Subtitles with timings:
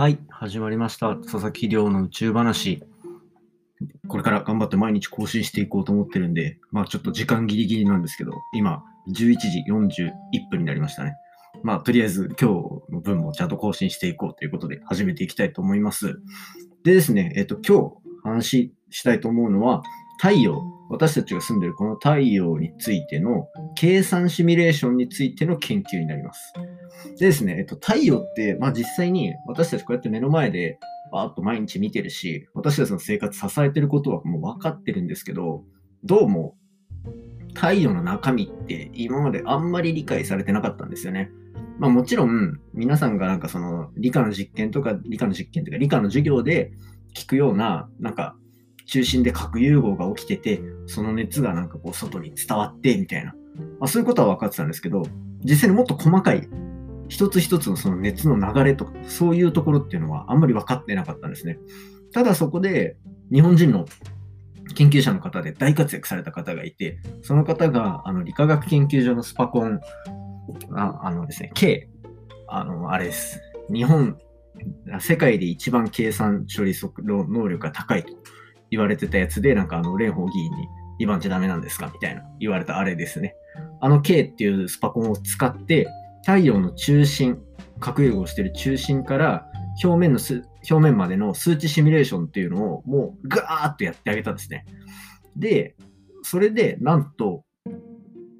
[0.00, 1.14] はい、始まりました。
[1.14, 2.82] 佐々木亮の宇宙話。
[4.08, 11.16] これから頑張って毎日更新していこうと思ってるんで、まあちょっと時間ギリギリなんですけど、今11時41分になりましたね。
[11.62, 12.50] まあとりあえず今
[12.88, 16.18] 日の分もちゃんと更新していこうということで始めていきたいと思います。
[16.82, 19.82] でですね、えっと今日話したいと思うのは、
[20.18, 26.52] 太陽、私たちが住んでるこの太陽についての計算シミュレーションについての研究になります。
[27.16, 30.78] でですね、えっと、太陽って、まあ実際に私たちこうやって目の前で
[31.12, 35.62] バーッと毎日見てるし、私たちの生活支えてることはもう分かってるんですけど、
[36.02, 36.56] どうも
[37.54, 41.30] 太陽の中身って今まであんまり理解されてなかったんですよね。
[41.78, 46.72] まあもちろん皆さんがなんかその理科の実験とか理科の実験とか理科の授業で
[47.14, 48.36] 聞くようななんか
[48.90, 53.32] 中心で核融合が起きてて、その熱がなんかこう外に伝わってみたいな、
[53.78, 55.04] まあ、そういうことは分かってたんですけど、
[55.44, 56.48] 実際にもっと細かい
[57.08, 61.58] 一つ一つのその熱の流れとか、そういうところっていうのはあんまり分かってなかったんですね。
[62.12, 62.96] ただそこで
[63.32, 63.86] 日本人の
[64.74, 69.80] 研究者の方で大活躍された方がいて、その方があの理化学研究所のスパコン、
[70.74, 71.88] ああのですね、K、
[72.48, 73.40] あの、あれです。
[73.72, 74.18] 日本、
[74.98, 78.12] 世界で一番計算処理速度能力が高いと
[78.70, 80.68] 言われてたやつで、なんかあの、蓮舫議員に
[81.00, 83.34] 2番じゃダメなんですかみたいな言われたあれですね。
[83.80, 85.88] あの K っていうスパコンを使って、
[86.24, 87.38] 太陽の中心、
[87.78, 89.46] 核融合している中心から
[89.82, 94.66] 表面のす表面までの数値シミュレーションっていうのをもうガーッとやってあげたんですね。
[95.36, 95.74] で、
[96.22, 97.44] それでなんと、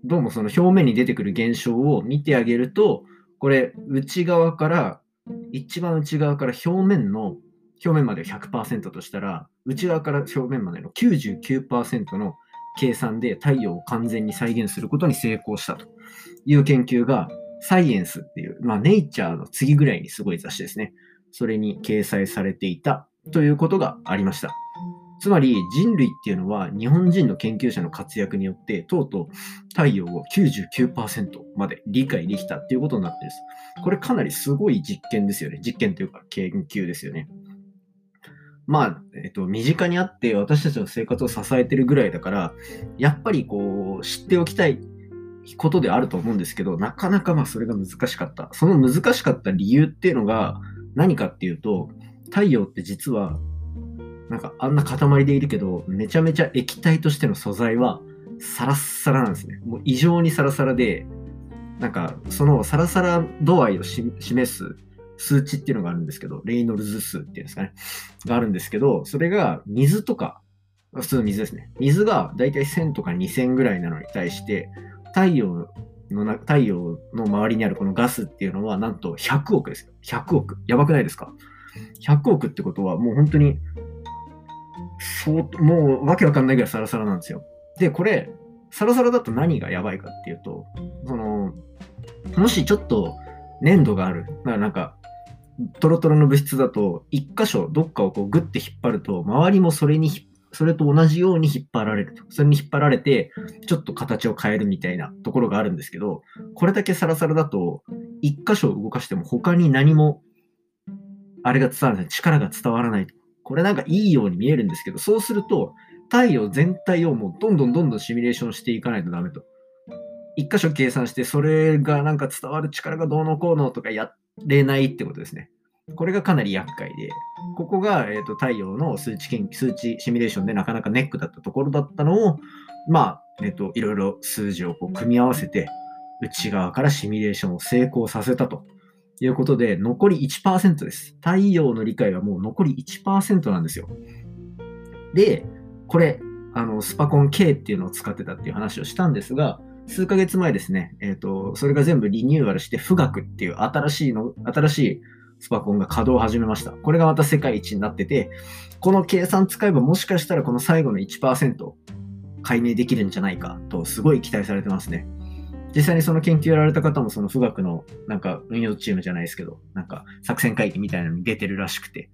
[0.05, 3.05] どうもその表面に出てくる現象を見てあげると、
[3.39, 5.01] これ内側から、
[5.53, 7.37] 一番内側から表面の、
[7.85, 12.37] 表面までを100%としたら、内側から表面までの99%の
[12.79, 15.87] 計算で太陽を完全に再現することに成功したと
[16.45, 17.29] いう研究が
[17.61, 20.93] サイエンスっていう、まあ、ネイチャーの次ぐらいにすごい雑誌ですね。
[21.33, 24.51] それに掲載されていたということがありました。
[25.21, 29.29] つまり人類っていうのは日本人の研究者の活躍によってとうとう
[29.69, 33.37] 太陽を99%まで理解できたっていうことになってるんです。
[33.85, 35.61] これかなりすごい実験ですよね。
[35.63, 37.29] 実験というか研究ですよね。
[38.71, 42.53] まあ、えっと、身近にあって私たちの生活を支えてるぐらいだから、
[42.99, 44.79] やっぱりこう、知っておきたい
[45.57, 48.49] ことであると思うんですけど、なかなかまあそれが難しかった。
[48.53, 50.61] その難しかった理由っていうのが
[50.95, 51.91] 何かっていうと、
[52.27, 53.41] 太陽って実は、
[54.29, 58.01] なんかあんな塊でいるけど、めちゃめちゃ液体としての素材は
[58.39, 59.61] サラッサラなんですね。
[59.67, 61.07] もう異常にサラサラで、
[61.81, 64.77] なんかそのサラサラ度合いを示す
[65.21, 67.75] 数値っていうのがあるんですけど、レイノルズ数っていうんですかね。
[68.27, 70.41] があるんですけど、それが水とか、
[70.95, 71.71] 普通の水ですね。
[71.79, 74.71] 水がだいたい1000とか2000ぐらいなのに対して、
[75.09, 75.69] 太陽
[76.11, 79.93] のな、太陽の周りにあるこのガスっていうのはなんと100億ですよ。
[80.05, 80.57] 100億。
[80.67, 81.33] やばくないですか
[82.07, 83.59] ?100 億ってことはもう本当に、
[85.23, 87.45] そう、もうわけわかんないぐらいサラサラなんですよ。
[87.79, 88.31] で、これ、
[88.71, 90.65] サラサラだと何がやばいかっていうと、
[91.07, 91.53] その、
[92.37, 93.17] もしちょっと
[93.61, 94.25] 粘度がある。
[94.25, 94.97] だからなんか、
[95.81, 100.11] トロトロの物質だと、一箇所、どっかをこうグッて引っ張ると、周りもそれに、
[100.53, 102.25] それと同じように引っ張られると。
[102.29, 103.33] それに引っ張られて、
[103.67, 106.23] ちょっと形を変えるみたいなところがあるんですけど、
[106.55, 107.83] これだけサラサラだと、
[108.23, 110.23] 一箇所動かしても他に何も、
[111.43, 113.07] あれが伝わらない、力が伝わらない。
[113.43, 115.75] これなんかいいように見えるんですけど、そうすると、
[116.11, 119.45] 太陽全体をもうどんどんどんどんシミュレーションしていかないとダメと。
[120.37, 125.51] 一箇所計算して、それがなんか伝わる力がどうのこうのとかやっれないってことですね。
[125.97, 127.11] これがかなり厄介で、
[127.57, 132.39] ここが、えーと太陽の数値研究、数値シミュレーションでなかなかネックだったところだったのを、
[132.89, 135.69] まあ、えっ、と、いろいろ数字をこう組み合わせて、
[136.23, 138.65] 内側からシミュレーションを成功させたと
[139.21, 141.17] いうことで、残り1%です。
[141.23, 143.89] 太陽の理解はもう残り1%なんですよ。
[145.15, 145.47] で、
[145.87, 146.21] これ、
[146.55, 155.03] あの、スパコン K っていうのを使ってたっていう話をしたんですが、数ヶ月前ですね、えっ、と、それが全部リニューアルして、富岳っていう新しいの、新しい
[155.41, 156.71] スパコンが稼働を始めました。
[156.71, 158.31] これがまた世界一になってて、
[158.79, 161.73] この計算使えばもしかしたらこの最後の1%
[162.43, 165.07] 解明できるんじゃないかと、すごい期待されてますね。
[165.75, 172.11] 実際にその研究やられた方もその富岳のなんか運用チームじゃないですけど、なんか作戦会議みたいなのに出てるらしくて、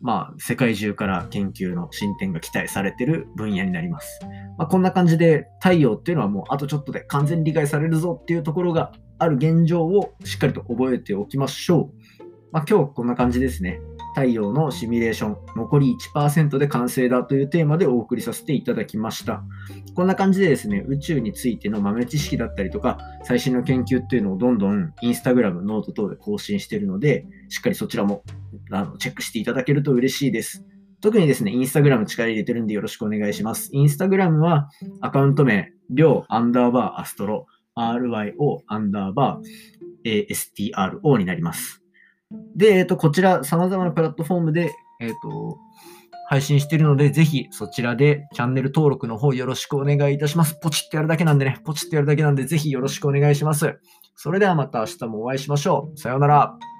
[0.00, 4.20] まあ世界中から研究の進展が期待されてる分野になります。
[4.58, 11.90] まあ、こんな感じで太陽っていうのはもうあとちょっとで完全に理解されるぞっていうところがある現状をしっかりと覚えておきましょ
[12.20, 12.22] う。
[12.52, 13.80] まあ、今日こんな感じですね。
[14.14, 19.42] 太陽のシミュレーション、残り1%で完成だというテーマでお送りさせていただきました。
[19.94, 28.22] こんな感じでですね、宇宙についての豆知識だったりとか、最新の研究っていうのをどんどんインスタグラム、ノート等で更新しているので、しっかりそちらも
[28.70, 30.62] あのチェックしていただけると嬉しいです。
[31.02, 33.70] 特にですね、インスタグラム力入れてるんでよろしくお願いします。
[33.72, 34.70] インスタグラムは
[35.00, 37.46] アカウント名、りょうアンダーバーアストロ、
[37.76, 41.82] ryo アンダーバー astro になります。
[42.56, 45.58] で、えっ、と、こちら、様々なプラットフォームで、えっ、と、
[46.28, 50.56] 配信してるので、ぜひそちらでチャンネル登録の方よろしくお願いいたします。
[50.62, 53.78] ポチッとやるだけなんでね、ポチッとやるだけなんで、ぜひよろしくお願いします。
[54.14, 55.98] それではまた明日もお会いしましょう。
[55.98, 56.71] さようなら。